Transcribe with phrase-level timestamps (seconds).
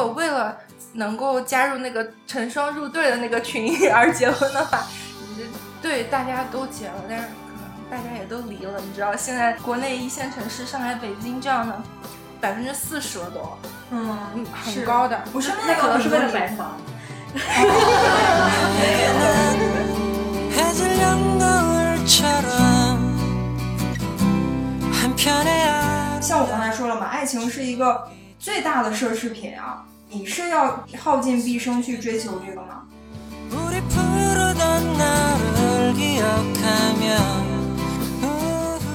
[0.00, 0.56] 果为了
[0.94, 4.86] 能够加入那个成双入对的那个群而结婚的话，
[5.82, 7.30] 对大家都结了，但是可
[7.60, 8.80] 能大家也都离了。
[8.80, 11.80] 你知道现在国内一线城市，上海、北京这样的
[12.40, 13.58] 百分之四十了都，
[13.90, 15.22] 嗯，很高的。
[15.32, 16.76] 我身边那可能是为了买房。
[26.22, 28.08] 像我刚才说了嘛，爱情是一个
[28.38, 29.82] 最大的奢侈品啊！
[30.12, 32.82] 你是要耗尽毕生去追求这个吗？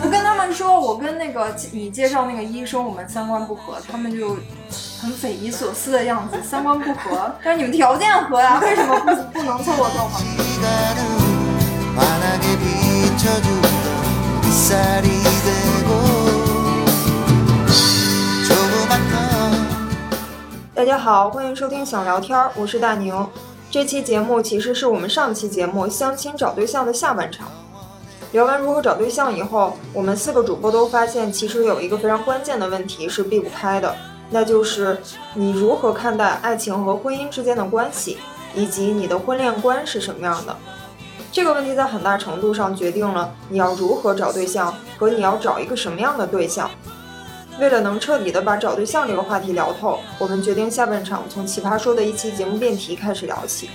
[0.03, 4.37] 我跟他们说，我跟那个你介绍那个医生，我们三观不合，他们就
[5.01, 10.19] 很匪夷所思的样子，三观不合，但是你们条件合呀，为什么不不能凑合凑合？
[20.75, 23.25] 大家好，欢迎收听想聊天，我是大宁。
[23.71, 27.47] 这期节目其实是我们上期节目相亲找对象的下半场。
[28.33, 33.95] 聊完如何找对象以后，我们四个主播都发现，其实有一个非常关键的问题是避不开的，
[34.29, 35.01] 那就是
[35.33, 38.17] 你如何看待爱情和婚姻之间的关系，
[38.53, 40.53] 以及你的婚恋观是什么样的。
[41.31, 46.69] 这个问题在很大程度上决定了你要如何找对象和你要找一个什么样的对象。
[47.57, 53.69] 为了能彻底的把找对象这个话题聊透，我们决定下半场从奇葩说的一期节目辩题开始聊起。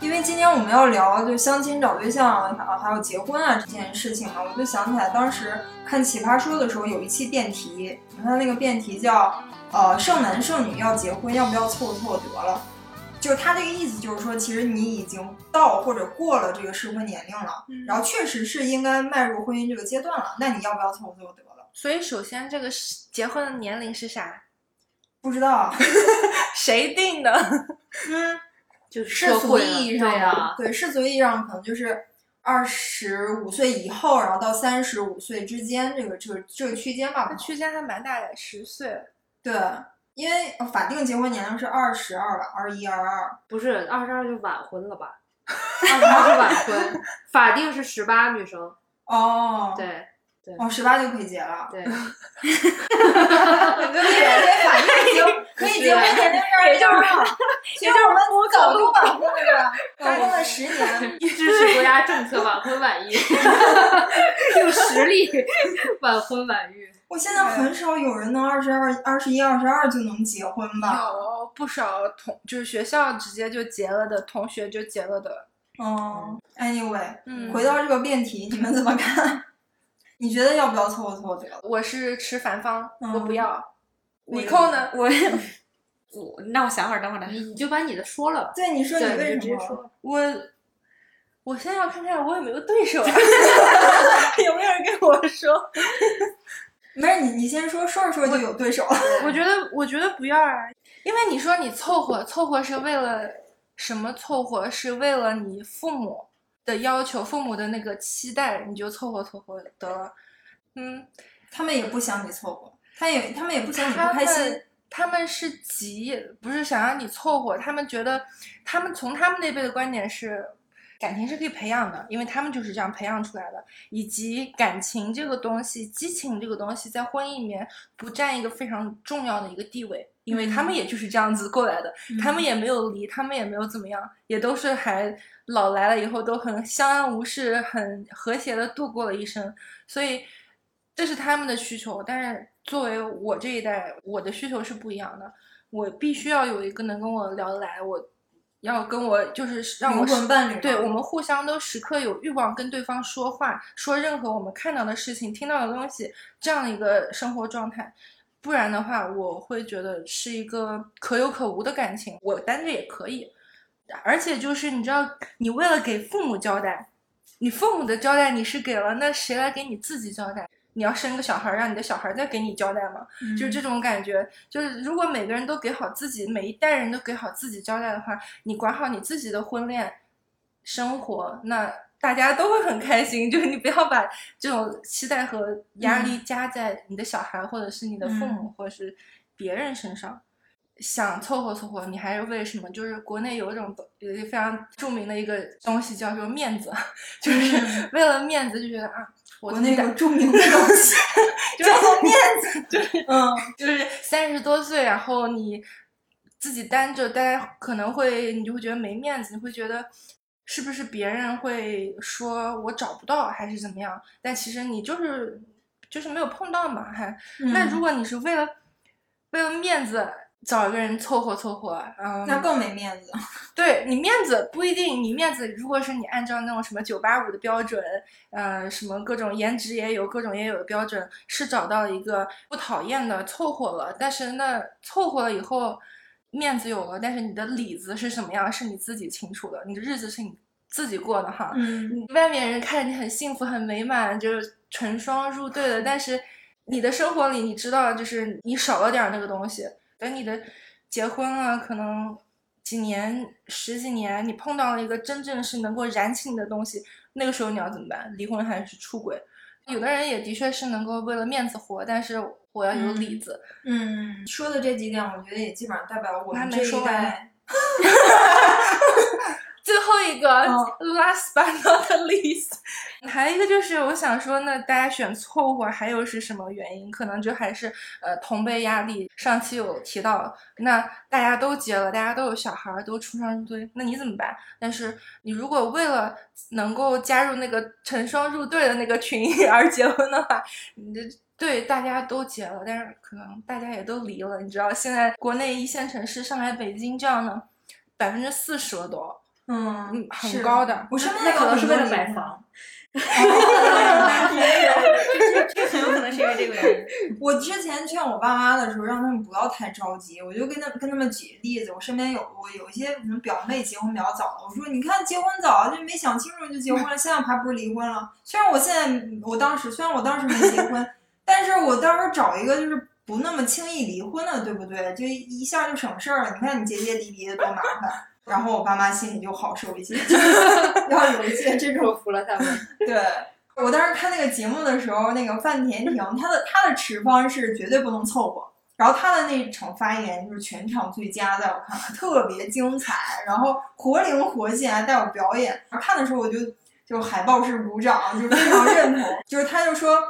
[0.00, 5.52] 因为今天我们要聊就相亲找对象啊，还有结婚啊这件事情嘛，我就想起来当时
[5.84, 9.34] 看奇葩说的时候有一期辩题，他那个辩题叫
[9.70, 12.62] 呃剩男剩女要结婚要不要凑合凑合得了。
[13.20, 20.36] 就是他这个意思，就是说，其实你已经到或者过了这个适婚年龄了，然后确实是应该迈入婚姻这个阶段了。
[20.38, 21.68] 那你要不要凑合就得了？
[21.72, 22.68] 所以，首先这个
[23.10, 24.44] 结婚的年龄是啥？
[25.20, 25.74] 不知道，
[26.54, 27.32] 谁定的？
[28.08, 28.40] 嗯，
[28.88, 32.06] 就是世俗意义上的，对世俗意义上可能就是
[32.42, 37.34] 二十五岁以后，然后到三十五岁之间这个这个这个区间吧。
[37.34, 38.96] 区间还蛮大的，十岁。
[39.42, 39.52] 对。
[40.18, 45.14] 因为法定结婚年龄是二十二吧，二十一、二二，不是二十二就晚婚了吧？
[45.46, 48.60] 二十二是晚婚，法定是十八，女生。
[49.06, 49.86] 哦，对
[50.44, 51.68] 对，哦，十八就可以结了。
[51.70, 52.00] 对，哈哈
[53.76, 54.02] 哈因为
[54.64, 55.22] 法定结
[55.54, 57.24] 可以结婚年龄是二十二，
[57.78, 58.20] 其实我们
[58.52, 59.30] 早就晚婚了，
[59.96, 60.10] 对吧？
[60.10, 63.12] 晚婚了十年，支持国家政策，晚婚晚育，
[64.58, 65.30] 用实力
[66.00, 66.92] 晚婚晚育。
[67.08, 70.94] 我现在很少有人能二十二、二十一、二十二就能结婚吧？
[71.10, 75.46] 有不少同就是学校直接就结了的同学就结了的。
[75.78, 77.16] 哦，anyway，
[77.52, 79.42] 回到这个辩题，你们怎么看？
[80.18, 81.58] 你觉得要不要凑合凑合得了？
[81.62, 83.64] 我是持反方，我不要。
[84.26, 84.90] 你扣呢？
[84.94, 85.08] 我
[86.10, 88.52] 我那我想会儿，等会儿来，你就把你的说了。
[88.54, 89.90] 对，你说你为什么？
[90.02, 90.20] 我
[91.44, 93.02] 我先要看看我有没有对手
[94.44, 95.70] 有没有人跟我说。
[97.00, 98.86] 没事，你你先说，说着说着就有对手。
[99.24, 100.68] 我觉得，我觉得不要啊，
[101.04, 103.30] 因为你说你凑合凑合是为了
[103.76, 104.12] 什么？
[104.14, 106.26] 凑合是为了你父母
[106.64, 110.12] 的要求，父母的那个期待，你就凑合凑合得了。
[110.74, 111.06] 嗯，
[111.50, 114.60] 他们也不想你凑合，他也他们也不想你不开心。
[114.90, 117.56] 他们是急，不是想让你凑合。
[117.58, 118.24] 他们觉得，
[118.64, 120.44] 他们从他们那辈的观点是。
[120.98, 123.64] 感情是可以培养的，因为他们就是这样培养出来的。
[123.90, 127.66] 以及感情这个东西，激情这个东西，在婚姻里面
[127.96, 135.16] 不占一个非常重要的一个地位，因为他们也就是这样子过来的，他们也没有离，他们也没有怎么样，也都是还
[135.46, 139.54] 老来了以后都很相安无事，很和谐的度过了一生。
[139.86, 140.24] 所以
[140.96, 145.32] 这是他们的需求，但是作为我这一代，我的需求是不一样的，
[145.70, 148.08] 我必须要有一个能跟我聊得来，我。
[148.60, 157.94] 要跟我就是让我魂伴侣对我们互相都时刻有欲望跟对方说话，说任何我们看到的事情、听到的东西，这样的一个生活状态。
[158.40, 162.18] 不然的话，我会觉得是一个可有可无的感情。
[162.22, 163.30] 我单着也可以，
[164.04, 165.08] 而且就是你知道，
[165.38, 166.88] 你为了给父母交代，
[167.38, 170.48] 你父母的交代你是给了，那谁来给你自己交代？
[170.78, 173.04] 你要生个小孩，让你的小孩再给你交代吗？
[173.36, 174.26] 就是这种感觉。
[174.48, 179.92] 就是如果每个人都给好自己，每一代人都给好自己交代的话，你管好你自己的婚恋
[180.62, 181.68] 生活，那
[182.00, 183.28] 大家都会很开心。
[183.30, 184.08] 就是你不要把
[184.38, 188.96] 这种期待和压力加在你的小孩，或者是你的父母，或者是
[189.36, 190.20] 别人身上。
[190.78, 192.70] 想凑合凑合，你还是为什么？
[192.70, 196.72] 就是国内有一种有一个非常著名的一个东西叫做面子，
[197.20, 199.08] 就是为了面子就觉得啊。
[199.40, 200.94] 我国内有著名的东西
[201.62, 202.12] 叫做面
[202.42, 205.62] 子，就是嗯，就是三十多岁，然后你
[206.38, 209.84] 自己单着，大家可能会你就会觉得没面子，你会觉得
[210.44, 214.00] 是不是别人会说我找不到还是怎么样？
[214.22, 215.40] 但其实你就是
[215.90, 217.16] 就是没有碰到嘛，还
[217.52, 218.48] 那如果你是为了
[219.30, 220.10] 为了面子
[220.46, 223.10] 找一个人凑合凑合，嗯，那更没面子。
[223.54, 227.82] 对你面子不一定，你面子如果是你按照那种什么九八五的标准，
[228.30, 235.76] 呃，什么各种颜值也有，各种也有的标准，是找到一个不讨厌的凑合了，但是那凑合了以后，
[236.30, 240.32] 面子有了，但是你的里子是什么样，是你自己清楚的，你的日子是你
[240.68, 241.52] 自己过的哈。
[241.56, 246.18] 嗯，你外面人看着你很幸福很美满，就是成双入对的，但是
[246.66, 249.66] 你的生活里你知道，就是你少了点儿那个东西。
[249.98, 250.40] 等你的
[250.88, 252.16] 结婚了，可能
[252.62, 256.82] 几年、十几年，你碰到了一个真正是能够燃起你的东西，
[257.14, 258.14] 那个时候你要怎么办？
[258.16, 259.20] 离婚还是出轨？
[259.66, 262.16] 有的人也的确是能够为了面子活，但是
[262.52, 263.38] 我要有里子。
[263.64, 267.32] 嗯，说的这几点，我觉得也基本上代表我们这一还没说完代。
[269.68, 270.56] 最后一个、嗯
[270.96, 272.52] last but not least，
[273.06, 276.90] 还有一个就是我想说，那大家选错误还有是什么原因？
[276.90, 277.70] 可能就还是
[278.00, 279.10] 呃同辈压力。
[279.14, 280.80] 上期有提到，那
[281.10, 284.34] 大家都结了，大家都有小孩儿，都出双入对，那你怎么办？
[284.58, 286.16] 但是你如果为了
[286.52, 290.42] 能够加入那个成双入对的那个群而结婚的话，
[290.76, 291.00] 你这。
[291.36, 294.40] 对，大家都结了，但是可能大家也都离了。
[294.40, 297.40] 你知道，现在国内一线城市，上海、北京这样的，
[297.96, 299.08] 百分之四十了都。
[299.48, 300.86] 嗯嗯，很高的。
[300.90, 302.44] 我身边有那可能是为了买房。
[302.94, 303.00] 这
[305.54, 307.16] 这很有可能是因为这个原因。
[307.20, 311.70] 我之前劝我爸妈的时候，让他们不要太着急，我就跟他跟他们举例子。
[311.72, 318.10] 我身边有我有一些什么表妹结婚比较早的，我说你看结婚早就没想清楚就结婚了，现在还不是离婚了？
[318.24, 320.90] 虽然我现在我当时虽然我当时没结婚，
[321.24, 324.94] 但是我到时候找一个就是不那么轻易离婚的，对不对？
[324.94, 326.30] 就一下就省事儿了。
[326.34, 330.26] 你看你结结离离的多麻烦，然后我爸妈心里就好受一些， 就是
[330.90, 332.68] 要有一些这种说服了他们。
[332.78, 333.02] 对，
[333.56, 338.44] 我当时看那个节目的时候，那个范甜甜，她的她的持方是绝对不能凑合。
[338.76, 342.94] 然后她的那场发言就是全场最佳，在我看来特别精彩，
[343.26, 345.60] 然后活灵活现，还带有表演。
[345.80, 346.38] 看的时候我就
[346.86, 349.04] 就海报式鼓掌，就非常认同。
[349.26, 350.00] 就是他就说，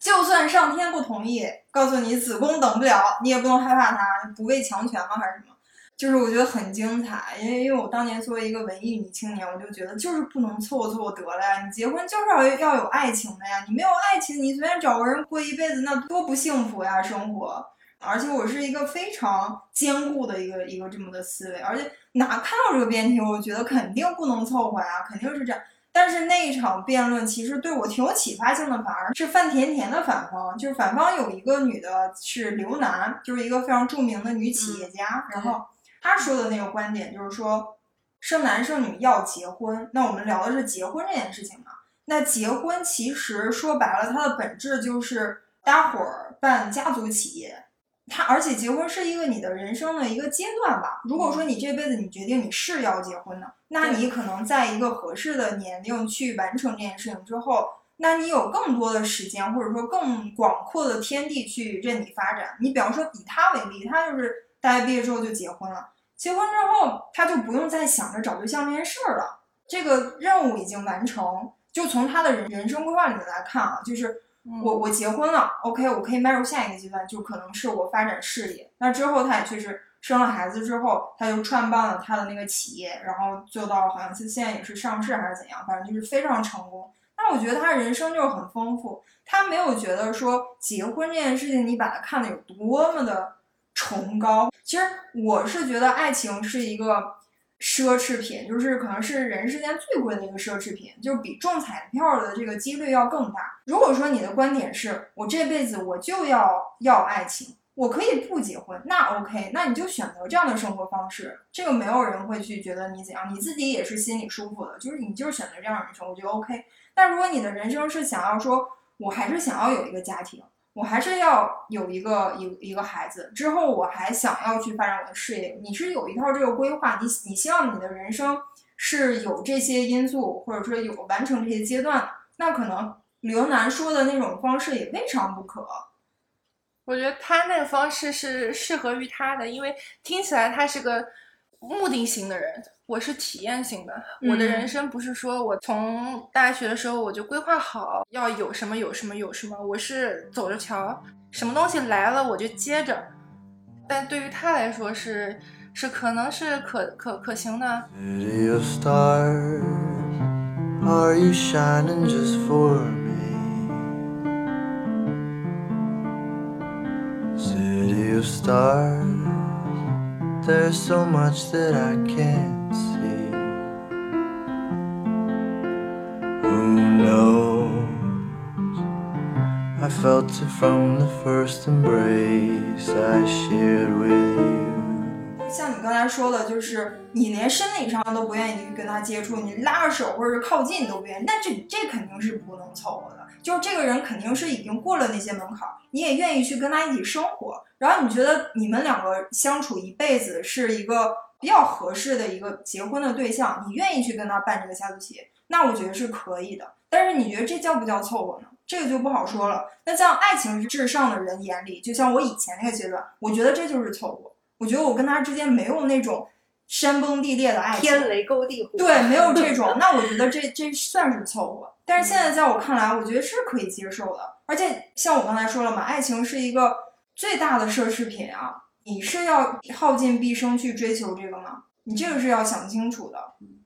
[0.00, 3.98] 就算上天不同意，告诉你子宫等不了，你也不能害怕它，
[4.36, 5.10] 不畏强权吗？
[5.20, 5.53] 还是什么？
[5.96, 17.64] 就是我觉得很精彩，因为因为我当年作为一个文艺女青年，我就觉得就是不能凑合凑合得了呀，你结婚就是要要有爱情的呀，你没有爱情，你随便找个人过一辈子，那多不幸福呀，生活。
[18.06, 25.62] 而且我是一个非常坚固的一个一个这么的思维，而且哪看到这个辩题，我觉得肯定不能凑合呀，肯定是这样。
[25.90, 35.64] 但是那一场辩论其实对我挺有启发性的，反而是范甜甜的反方，就是反方有一个女的是刘楠，就是一个非常著名的女企业家，然后
[36.04, 37.78] 她说的那个观点就是说，
[38.20, 39.88] 生男生女要结婚。
[39.94, 41.72] 那我们聊的是结婚这件事情嘛？
[42.04, 47.64] 那结婚其实说白了，它的本质就是搭伙儿办家族企业。
[48.06, 51.00] 它而且结婚是一个你的人生的一个阶段吧。
[51.04, 62.58] 如果说你这辈子你决定你是要结婚的，那你可能在一个合适的年龄去完成这件事情之后，那你有更多的时间或者说更广阔的天地去任你发展。
[62.60, 71.52] 你比方说以他为例，他就是大学毕业之后就结婚了，结婚之后他就不用再想着找对象这件事儿了，这个任务已经完成。
[71.72, 74.22] 就从他的人人生规划里面来看啊，就是。
[74.62, 78.70] 我我结婚了，OK，我可以迈入下一个阶段，就可能是我发展事业。
[78.76, 86.92] 那之后他也确实生了孩子之后，他就创办了他的那个企业，然后做到好像是现在也是上市还是怎样，反正就是非常成功。
[87.16, 93.36] 但我觉得他人生就是很丰富，他没有觉得说结婚这件事情你把它看得有多么的
[93.74, 94.50] 崇高。
[94.62, 97.16] 其实我是觉得爱情是一个。
[97.60, 103.58] 奢侈品就是可能是人世间最贵的一个奢侈品，就是比中彩票的这个几率要更大。
[103.64, 116.64] 如果说你的观点是我这辈子我就要要爱情，我可以不结婚，那 OK，那你就选择这样的生活方式，这个没有人会去觉得你怎样，你自己也是心里舒服的，就是你就是选择这样的人生，我觉得 OK。
[116.92, 120.42] 但如果你的人生是想要说，我还是想要有一个家庭。
[120.74, 125.58] 我还是要有一个一一个孩子，之后我还想要去发展我的事业。
[125.62, 128.38] 你是有一套这个规划，你你希望你的人生
[128.76, 135.66] 是有这些因素，或者说有完成这些阶段，那可能刘楠说的那种方式也未尝不可。
[136.84, 141.06] 我觉得他那个方式是适合于他的，因为听起来他是个
[141.68, 143.92] 目的型的人，我是体验型的。
[144.28, 153.02] 我的人生不是说我从大学的时候我就规划好要有什么有什么有什么，我是走着瞧，什么东西来了我就接着。
[153.88, 155.38] 但对于他来说是
[155.74, 157.84] 是可能是可可可行的。
[157.98, 159.62] City of stars,
[160.86, 163.12] are you shining just for me?
[167.36, 169.13] City of stars,
[170.46, 173.30] there's so much that I can't see.
[176.42, 177.88] Who knows?
[179.80, 184.74] I felt it from the first embrace I shared with you.
[185.48, 193.23] 像你刚才说的，就是你连生理上都不愿意去跟他接触，你拉着手或者是靠近你都不愿意，那这这肯定是不能凑合的。
[193.44, 206.72] 就是这个人肯定是已经过了那些门槛儿，你也愿意去跟他一起生活，然后你觉得你们两个相处一辈子是一个比较合适的一个结婚的对象，你愿意去跟他办这个家族企业，那我觉得是可以的。
[206.88, 208.48] 但是你觉得这叫不叫凑合呢？
[208.66, 209.66] 这个就不好说了。
[209.84, 214.32] 那像爱情至上的人眼里，就像我以前那个阶段，我觉得这就是凑合。
[214.56, 216.26] 我觉得我跟他之间没有那种
[216.66, 218.70] 山崩地裂的爱情，天雷勾地火。
[218.78, 219.76] 对，没有这种。
[219.78, 221.73] 那我觉得这这算是凑合。
[221.86, 224.20] 但是现在在我看来，我觉得是可以接受的。
[224.46, 226.76] 而且像我刚才说了嘛，爱情是一个
[227.14, 228.54] 最大的奢侈品啊！
[228.84, 231.62] 你是要耗尽毕生去追求这个吗？
[231.84, 233.18] 你这个是要想清楚的。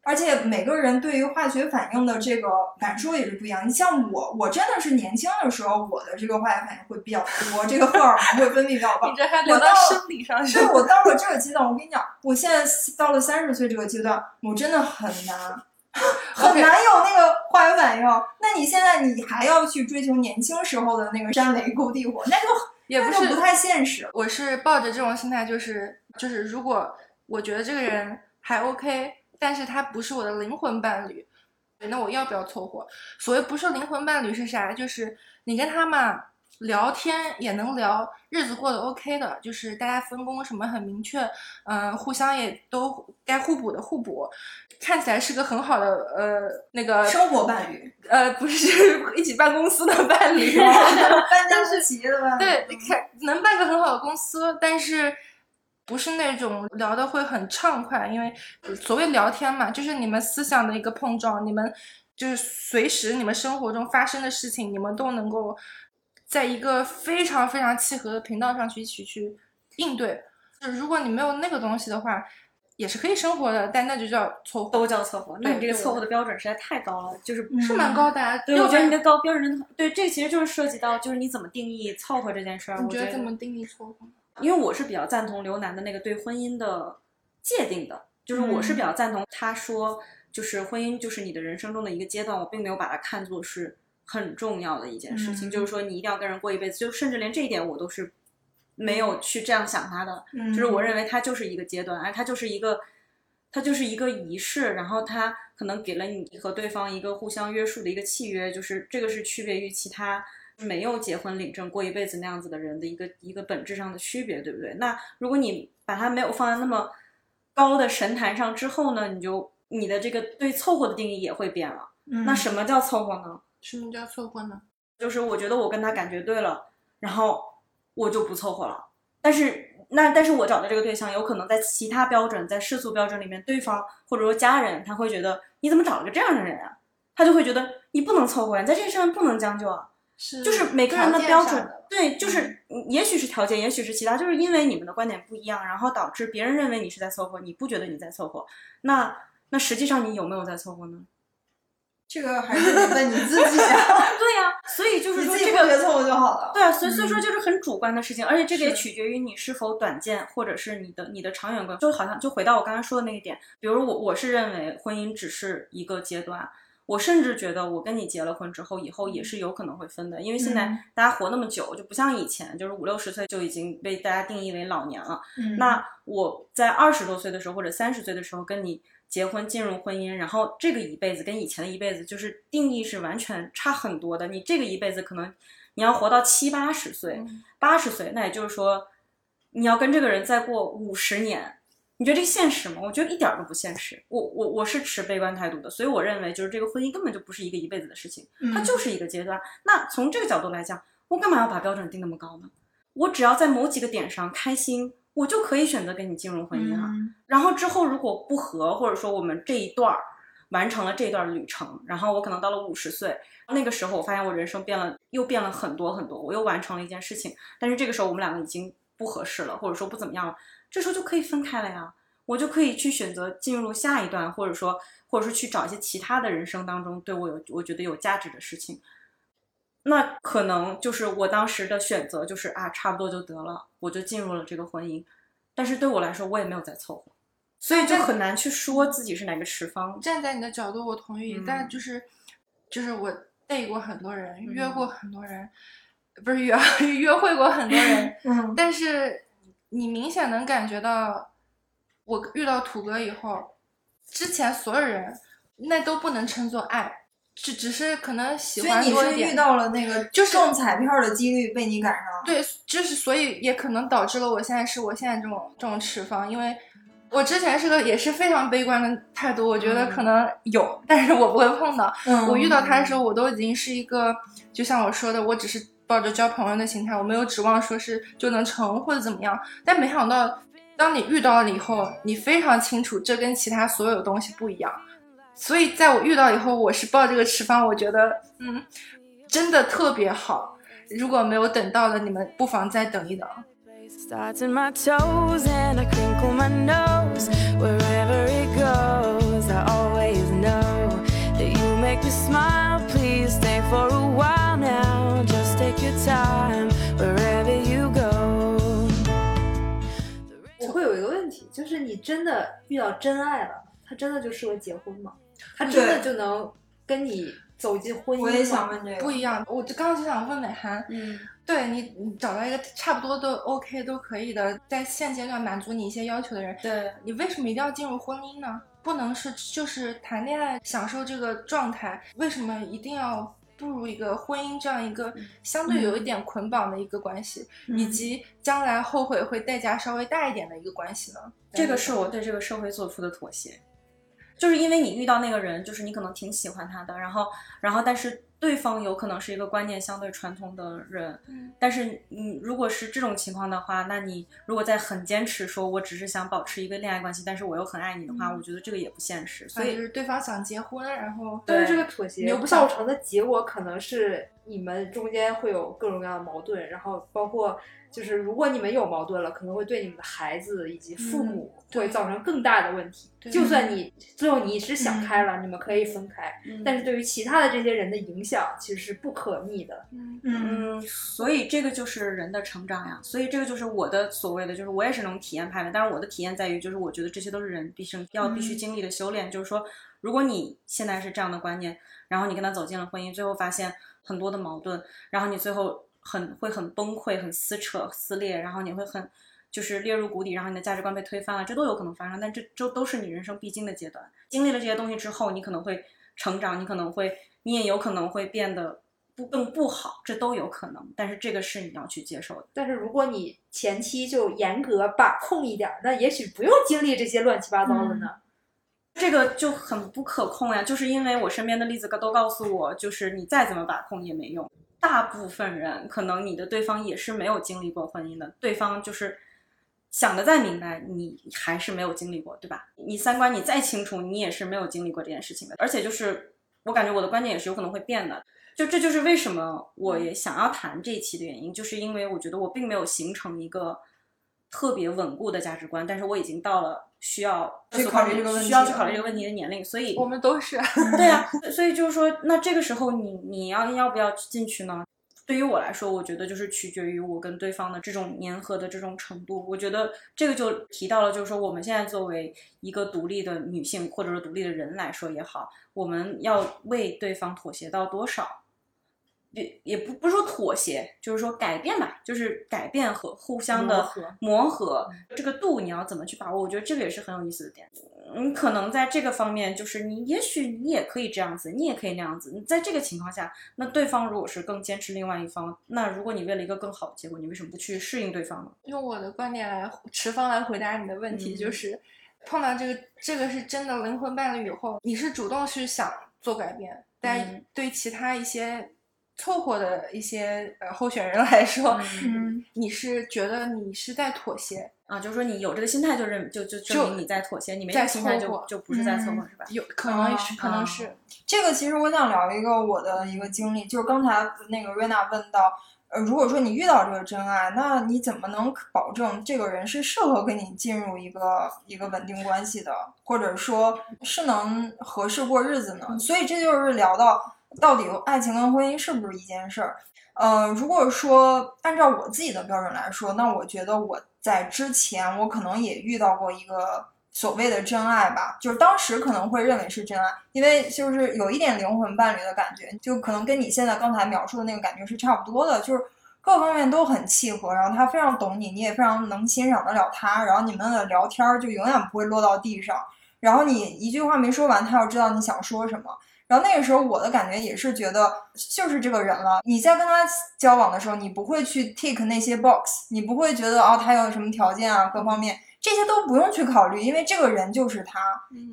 [0.05, 2.49] 而且每个人对于化学反应的这个
[2.81, 3.69] 感受也是不一样。
[3.69, 7.21] 你像我，我真的是年轻的时候，我的这个化学反应会比较
[7.53, 9.17] 多，这个荷尔蒙会分泌比较高你。
[9.17, 10.67] 这还聊到我到生理上去对。
[10.69, 12.65] 我到了这个阶段，我跟你讲，我现在
[12.97, 15.63] 到了三十岁这个阶段，我真的很难，
[16.39, 18.03] 很难有那个化学反应。
[18.41, 22.49] 那你现在你还要去追求年轻时候的那个山雷勾地火，那就
[22.87, 24.09] 也不是不太现实。
[24.13, 31.27] 我是抱着这种心态，就是就是，如果我觉得这个人还 OK，但是他不是我的灵魂伴侣，
[31.81, 32.87] 那我要不要凑合？
[33.19, 34.73] 所谓不是灵魂伴侣是啥？
[34.73, 36.23] 就是你跟他嘛
[36.59, 41.19] 聊天也能聊，日子过得 OK 的，就是大家分工什么很明确，
[41.65, 44.29] 嗯、互相也都该互补的互补，
[44.81, 45.87] 看起来是个很好的
[46.17, 46.41] 呃
[46.73, 48.67] 那个生活伴侣，呃不是
[49.17, 50.57] 一起办公司的伴侣。
[50.59, 55.15] 搬家是企业的伴侣，对，看能办个很好的公司，但是
[55.87, 58.33] 不是那种聊的会很畅快，因为
[58.75, 61.73] 所谓聊天嘛，就是你们思想的一个碰撞，你们
[62.17, 65.57] 就是随时你们生活中发生的事情，你们都能够
[66.29, 69.37] 在一个非常非常契合的频道上去一起去
[69.77, 70.23] 应对。
[70.61, 72.25] 就是如果你没有那个东西的话，
[72.77, 75.37] 也是可以生活的，但那就叫凑合，都叫凑合。
[75.41, 78.39] 那你这个对凑合的标准实在太高了，就是嗯是蛮高的、啊。
[78.47, 82.79] 对，六分我觉得你的高标准真的很对，这个其实就是涉及到就是你怎么定义凑合这件事儿。
[82.79, 84.07] 你我觉觉得怎么定义凑合？
[84.41, 86.97] 因为我是比较赞同刘楠的那个对婚姻的
[87.43, 93.77] 界定的，就是我是比较赞同他说，就是婚姻就是你的人生中的一个阶段，我并没有把它看作是
[94.11, 98.11] 很重要的一件事情，嗯就是说你一定要跟人过一辈子，就甚至连这一点我都是
[98.75, 102.81] 没有去这样想他的，嗯就是我认为他就是一个阶段，而它就是一个，
[103.53, 110.25] 他就是一个仪式，然后他可能给了你和对方一个互相约束的一个契约，就是这个是区别于其他
[110.57, 114.73] 没有结婚领证过一辈子那样子的人的一个一个本质上的区别，对不对？
[114.75, 116.91] 那如果你把它没有放在那么
[117.53, 121.91] 高的神坛上之后呢，你就你的这个对凑合的定义也会变了。
[122.11, 123.41] 嗯那什么叫凑合呢？
[123.61, 124.63] 什么叫凑合呢？
[124.99, 127.43] 就是我觉得我跟他感觉对了，然后
[127.95, 128.87] 我就不凑合了。
[129.21, 136.79] 但是那但是我找的这个对象，有可能在其他标准，在世俗标准里面，对方或者说家人，他会觉得你怎么找了个这样的人啊？
[137.15, 139.89] 他就会觉得你不能凑合呀，你在这个上面不能将就啊。
[140.21, 148.45] 是就是每个人的标准，对，就是嗯也许是条件，也许是其他，就是因为你们的观点不一样，然后导致别人认为你是在凑合，你不觉得你在凑合，
[148.81, 149.17] 那
[149.51, 151.05] 那实际上你有没有在凑合呢？
[152.09, 153.77] 这个还是得问你自己啊，
[154.19, 156.51] 对呀、所以就是说这个自己不觉得凑合就好了。
[156.55, 161.79] 对啊，所以所以嗯说就是很主观的事情，而且这个也取决于你是否短见，或者是你的你的长远观。
[161.79, 166.49] 就好像就回到我刚才说的那一点，比如我我是认为婚姻只是一个阶段，
[166.87, 175.21] 我甚至觉得我跟你结了婚之后，以后也是有可能会分的，因为现在嗯大家活那么久，就不像以前，就是五六十岁就已经被大家定义为老年了。
[175.37, 184.29] 嗯那我在二十多岁的时候或者三十岁的时候跟你结婚进入婚姻，然后这个一辈子跟以前的一辈子就是定义是完全差很多的。
[184.29, 185.33] 你这个一辈子可能
[185.75, 188.89] 你要活到七八十岁嗯，八十岁，那也就是说
[189.51, 191.55] 你要跟这个人再过五十年。
[192.01, 192.81] 你觉得这个现实吗？
[192.81, 194.01] 我觉得一点儿都不现实。
[194.07, 198.25] 我我我是持悲观态度的，所以我认为就是这个婚姻根本就不是一个一辈子的事情。
[198.55, 199.41] 它嗯就是一个阶段。
[199.65, 202.49] 那从这个角度来讲，我干嘛要把标准定那么高呢？
[202.93, 206.87] 我只要在某几个点上开心，我就可以选择跟你进入婚姻啊。
[206.87, 209.99] 嗯然后之后如果不合，或者说我们这一段儿
[210.51, 213.15] 完成了这段旅程，然后我可能到了五十岁，
[213.49, 220.35] 那个时候我发现我人生变了，又变了很多很多，我又完成了一件事情，但是这个时候我们两个已经不合适了，或者说不怎么样了，
[220.71, 221.93] 这时候就可以分开了呀。
[222.25, 228.81] 我就可以去选择进入下一段，或者说，或者说去找一些其他的人生当中对我有我觉得有价值的事情。
[229.85, 235.05] 那可能就是我当时的选择，就是啊，差不多就得了，我就进入了这个婚姻。
[235.55, 237.13] 但是对我来说，我也没有再凑合，
[237.59, 240.01] 所以就很难去说自己是哪个持方。
[240.01, 242.03] 站在你的角度，我同意，嗯但就是
[242.71, 243.11] 就是我
[243.49, 245.49] date 过很多人，嗯约过很多人，
[246.25, 246.57] 不是约
[246.99, 249.25] 约会过很多人， 嗯但是
[249.71, 251.33] 你明显能感觉到，
[252.05, 253.57] 我遇到土哥以后，
[254.07, 255.19] 之前所有人
[255.57, 256.98] 那都不能称作爱，
[257.41, 259.29] 只只是可能喜欢多一点。
[259.29, 262.23] 是遇到了那个就是中彩票的几率被你赶上了。
[262.27, 266.55] 对，就是所以也可能导致了我现在是我现在这种这种持方，因为
[267.11, 271.93] 我之前是个也是非常悲观的态度，我觉得可能有，但是我不会碰到。
[272.07, 274.15] 嗯我遇到他的时候，我都已经是一个，
[274.53, 279.39] 就像我说的，我只是抱着交朋友的心态，我没有指望说是就能成或者怎么样。
[279.65, 280.43] 但没想到，
[280.77, 284.71] 当你遇到了以后，你非常清楚这跟其他所有东西不一样。
[285.41, 288.61] 所以在我遇到以后，我是抱这个持方，我觉得嗯，
[289.29, 290.59] 真的特别好。
[290.91, 293.27] 如果没有等到的，你们不妨再等一等。
[293.89, 297.31] Starts in my toes and I crinkle my nose.
[297.59, 300.91] Wherever it goes, I always know
[301.39, 302.81] that you make me smile.
[302.89, 305.23] Please stay for a while now.
[305.25, 306.69] Just take your time
[306.99, 308.59] wherever you go.
[310.61, 313.51] 我会有一个问题，就是你真的遇到真爱了，
[313.89, 315.13] 他真的就适合结婚吗？
[315.57, 316.51] 他真的就能
[316.87, 318.29] 跟你走进婚姻吗？
[318.29, 328.61] 我也想问这个，不一样，我就刚刚就想问美涵，嗯，对你，你找到一个差不多都 OK 都可以的，在现阶段满足你一些要求的人，对，你为什么一定要进入婚姻呢？
[328.83, 341.19] 不能是就是谈恋爱享受这个状态，为什么一定要步入一个婚姻这样一个相对有一点捆绑的一个关系，以及将来后悔会代价稍微大一点的一个关系呢？
[341.53, 343.61] 这个是我对这个社会做出的妥协，
[344.39, 347.27] 就是因为你遇到那个人，就是你可能挺喜欢他的，然后，
[347.61, 351.53] 然后但是对方有可能是一个观念相对传统的人，嗯。
[351.59, 358.37] 但是你如果是这种情况的话，那你如果在很坚持说我只是想保持一个恋爱关系，但是我又很爱你的话，嗯。
[358.37, 373.11] 我觉得这个也不现实，所以就是对方想结婚，然后但是这个妥协你又不想造成的结果可能是你们中间会有各种各样的矛盾，然后包括就是如果你们有矛盾了，可能会对你们的孩子以及父母会造成更大的问题。
[373.19, 373.33] 对。
[373.33, 376.63] 就算你最后你是想开了，你们可以分开，嗯。
[376.65, 378.28] 但是对于其他的这些人的影响
[378.59, 379.87] 其实是不可逆的。
[380.23, 389.65] 嗯所以这个就是人的成长呀，所以这个就是我的所谓的，就是我也是能体验派的，但是我的体验在于，就是我觉得这些都是人必生要必须经历的修炼，就是说，
[390.01, 399.11] 如果你现在是这样的观念，然后你跟他走进了婚姻，最后发现很多的矛盾，然后你最后很会很崩溃、很撕扯、撕裂，然后你会很
[399.51, 404.05] 就是跌入谷底，然后你的价值观被推翻了，这都有可能发生，但这这都是你人生必经的阶段。
[404.29, 405.85] 经历了这些东西之后，你可能会
[406.19, 408.83] 成长，你可能会，你也有可能会变得
[409.17, 410.93] 不更不好，这都有可能。
[410.95, 412.47] 但是这个是你要去接受的。
[412.53, 418.11] 但是如果你前期就严格把控一点儿，那也许不用经历这些乱七八糟的呢。
[418.95, 424.51] 这个就很不可控呀，就是因为我身边的例子都告诉我，就是你再怎么把控也没用。
[424.81, 429.17] 大部分人可能你的对方也是没有经历过婚姻的，对方就是
[429.91, 432.69] 想的再明白，你还是没有经历过，对吧？
[432.77, 435.55] 你三观你再清楚，你也是没有经历过这件事情的。
[435.59, 438.23] 而且就是我感觉我的观点也是有可能会变的，
[438.57, 443.79] 就这就是为什么我也想要谈这一期的原因，就是因为我觉得我并没有形成一个
[444.51, 450.59] 特别稳固的价值观，但是我已经到了需要去考虑这个问题需要去考虑这个问题的年龄，所以我们都是。
[450.97, 454.85] 对啊、所以就是说，那这个时候你你要要不要进去呢？
[455.29, 459.45] 对于我来说，我觉得就是取决于我跟对方的这种粘合的这种程度。
[459.47, 468.27] 我觉得这个就提到了，就是说我们现在作为一个独立的女性或者说独立的人来说也好，我们要为对方妥协到多少？
[469.31, 476.43] 也也不不是说妥协，就是说改变吧，就是改变和互相的磨合磨合这个度你要怎么去把握？
[476.43, 477.69] 我觉得这个也是很有意思的点。
[478.17, 482.33] 你可能在这个方面，就是你也许你也可以这样子，你也可以那样子。
[482.33, 488.51] 你在这个情况下，那对方如果是更坚持另外一方，那如果你为了一个更好的结果，你为什么不去适应对方呢？
[488.65, 491.79] 用我的观点来持方来回答你的问题，嗯就是
[492.25, 498.71] 碰到这个这个是真的灵魂伴侣以后，你是主动去想做改变，但嗯对其他一些
[499.19, 509.45] 凑合的一些呃候选人来说，嗯你是觉得你是在妥协，啊，就是说你有这个心态，就认就就证就明你在妥协，你没在这个心态就就不是在凑合，嗯是吧？
[509.51, 515.53] 有可能是、可能啊是，这个其实我想聊一个我的一个经历，就是刚才那个瑞娜问到，
[515.89, 525.99] 呃，如果说你遇到这个真爱，那你怎么能保证这个人是适合跟你进入一个一个稳定关系的，或者说是能合适过日子呢？
[525.99, 529.77] 所以这就是聊到到底爱情跟婚姻是不是一件事儿。
[530.15, 545.81] 呃，如果说按照我自己的标准来说，那我觉得我在之前我可能也遇到过一个所谓的真爱吧，就是当时可能会认为是真爱，因为就是有一点灵魂伴侣的感觉，就可能跟你现在刚才描述的那个感觉是差不多的，就是
[546.21, 552.77] 各方面都很契合，然后他非常懂你，你也非常能欣赏得了他，然后你们的聊天就永远不会落到地上，
[553.21, 555.97] 然后你一句话没说完，他要知道你想说什么。
[556.29, 558.13] 然后那个时候我的感觉也是觉得
[558.55, 559.41] 就是这个人了。
[559.45, 560.07] 你在跟他
[560.39, 567.99] 交往的时候，你不会去 tick 那些 box，你不会觉得哦他有什么条件啊各方面这些都不用去考虑，因为这个人就是他，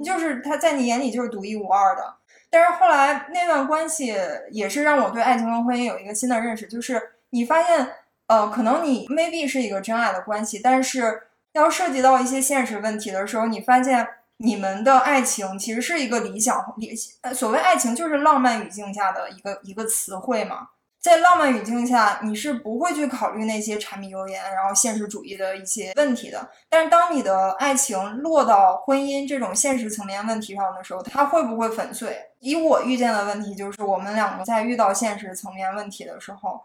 [0.03, 2.15] 就是他在你眼里就是独一无二的。
[2.49, 4.15] 但是后来那段关系
[4.51, 7.89] 也是让我对爱情跟婚姻有一个新的认识，就是你发现
[8.27, 14.07] 呃可能你 maybe 是一个真爱的关系，但是要涉及到一些现实问题的时候，你发现。
[14.37, 20.69] 你们的爱情其实是一个理想理呃，所谓爱情就是浪漫语境下的一个一个词汇嘛。
[20.99, 26.49] 在浪漫语境下，你是不会去考虑那些柴米油盐，然后现实主义的一些问题的。
[26.67, 32.17] 但是当你的爱情落到婚姻这种现实层面问题上的时候，它会不会粉碎？
[32.39, 36.59] 以我遇见的问题就是，我们两个在遇到现实层面问题的时候，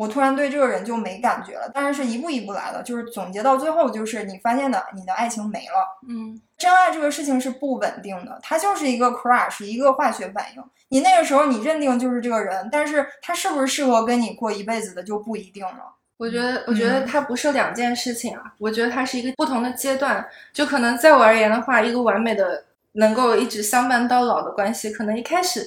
[0.00, 1.70] 我突然对这个人就没感觉了。
[1.74, 5.98] 但是是一步一步来的，就是总结到最后，就是你发现的你的爱情没了。
[6.08, 10.64] 嗯，真爱这个事情是不稳定的，它就是一个 crush，一个化学反应。
[10.88, 15.94] 你那个时候你认定就是这个人，但是他是不是适合跟你过一辈子的就不一定了。
[16.16, 20.26] 我觉得，我觉得它不是两件事情啊，我觉得它是一个不同的阶段。
[20.52, 25.66] 就可能在我而言的话，一个完美的能够一直相伴到老的关系，可能一开始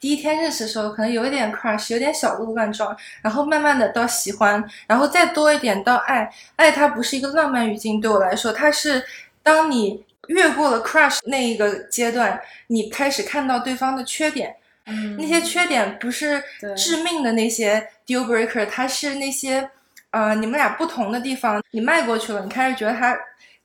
[0.00, 6.28] 第一天认识的时候，可能有一点 crush，有点小鹿乱撞，然后慢慢的到喜欢，然后再多一点到爱。
[6.56, 9.04] 爱它不是一个浪漫语境，对我来说，它是
[9.42, 14.56] 当你越过了 crush 那一个阶段，你开始看到对方的缺点。
[14.86, 16.42] 嗯那些缺点不是
[16.76, 19.70] 致命的那些 deal breaker，它是那些
[20.10, 23.16] 呃你们俩不同的地方，你迈过去了，你开始觉得他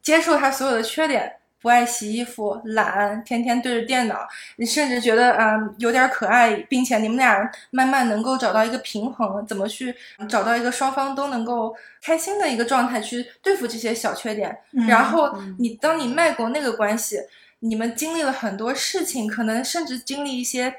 [0.04, 1.34] 接受他所有的缺点，
[1.65, 4.19] 不爱洗衣服、懒，天天对着电脑，
[4.58, 9.95] 你甚至觉得嗯、有点可爱，并且你们俩慢慢能够找到一个平衡，怎么去
[10.30, 17.17] 找到一个双方都能够开心的一个状态去对付这些小缺点，嗯然后你当你迈过那个关系，
[17.62, 20.71] 你们经历了很多事情，可能甚至经历一些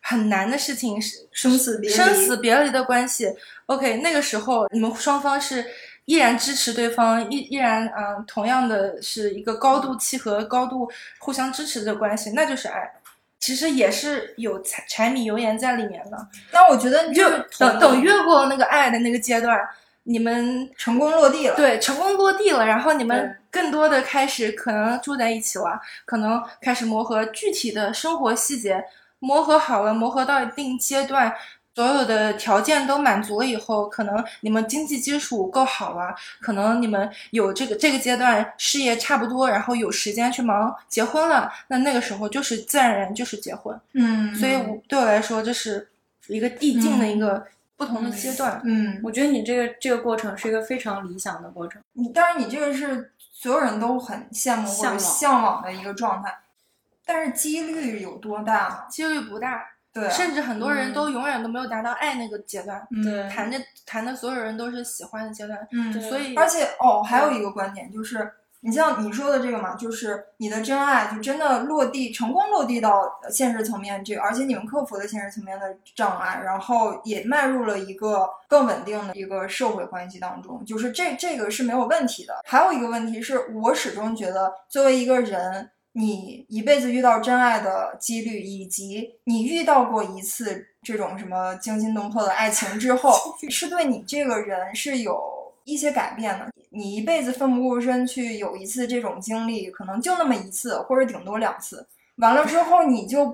[0.00, 3.32] 很难的事情，是生死生死别离的关系。
[3.66, 5.64] OK，那个时候你们双方是
[6.06, 12.90] 依然支持对方，依依然嗯、呃同样的是一个高度契合、高度互相支持的关系，那就是爱。
[13.38, 16.28] 其实也是有柴柴米油盐在里面的。
[16.50, 19.60] 那我觉得就就等等越过那个爱的那个阶段，
[20.04, 21.54] 你们成功落地了。
[21.54, 28.82] 对，成功落地了，然后你们更多的开始可能住在一起了，可能开始磨合具体的生活细节，
[29.18, 31.30] 磨合好了，磨合到一定阶段，
[31.74, 45.88] 所有的条件都满足了以后，可能你们经济基础够好了，可能你们有这个这个阶段事业差不多，然后有时间去忙结婚了，那那个时候就是自然而然就是结婚，嗯，所以我对我来说这是
[46.28, 47.44] 一个递进的一个
[47.76, 48.60] 不同的阶段。
[48.64, 51.82] 嗯，我觉得你这个这个过程是一个非常理想的过程。
[51.94, 56.32] 你当然你这个是所有人都很羡慕或者向往向往的一个状态，
[57.04, 58.78] 但是几率有多大呢？
[58.88, 63.02] 几率不大，对啊，甚至很多人都永远都没有达到爱那个阶段，嗯。
[63.04, 63.28] 对。
[63.30, 68.28] 谈的谈的所有人都是喜欢的阶段，嗯，所以而且哦，还有一个观点就是，
[68.60, 82.34] 你像你说的这个嘛，就是你的真爱就真的落地，成功落地到现实层面这个，而且你们克服了现实层面的障碍，然后也迈入了一个更稳定的一个社会关系当中，就是这这个是没有问题的。
[82.44, 85.70] 还有一个问题是我始终觉得，作为一个人。
[85.96, 93.16] 你一辈子遇到真爱的几率，以及你遇到过一次这种什么惊心动魄的爱情之后，
[93.48, 95.22] 是对你这个人是有
[95.62, 96.48] 一些改变的。
[96.70, 101.86] 你一辈子奋不顾身去有一次这种经历，可能就那么一次，或者顶多两次。
[102.16, 103.32] 完了之后，你就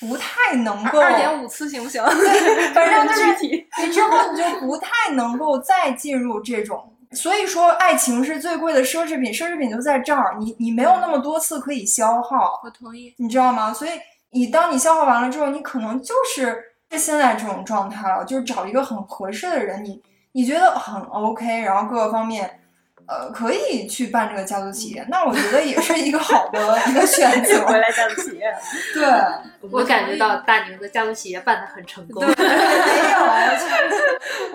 [0.00, 2.02] 不太能够二点五次行不行？
[2.04, 6.89] 对，反正 就是体你之后你就不太能够再进入这种。
[7.12, 13.12] 所以说，爱情是最贵的奢侈品，奢侈品就在这儿，你你没有那么多次可以消耗，我同意。
[13.18, 13.72] 你知道吗？
[13.72, 13.90] 所以
[14.30, 20.00] 你当你消耗完了之后，你可能就是是现在这种状态了，就是找一个很合适的人，你
[20.32, 22.59] 你觉得很 OK，然后各个方面。
[23.10, 27.66] 呃，可以去办这个家族企业，那我觉得也是一个好的一个选择。
[27.66, 28.44] 回来家族企业，
[28.94, 29.02] 对，
[29.68, 32.24] 我感觉到大宁的家族企业办得很成功。
[32.24, 32.44] 对，没
[33.10, 33.18] 有，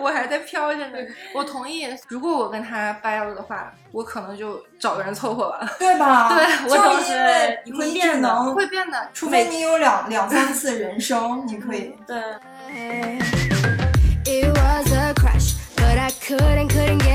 [0.02, 0.96] 我还在飘着呢。
[1.34, 6.34] 我同意，如果我跟他掰了的话，我可能就找个人凑合吧，对吧？
[6.34, 11.94] 对，我就就是因为你会变的会变的，除非你有两两三次人生，你可以。
[12.06, 12.16] 对
[14.24, 17.05] ，It was a crush, but I couldn't, couldn't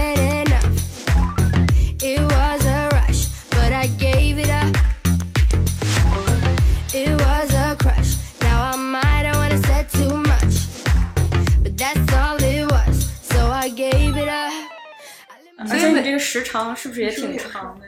[15.70, 17.86] 而且你这个时长是不是也挺长的？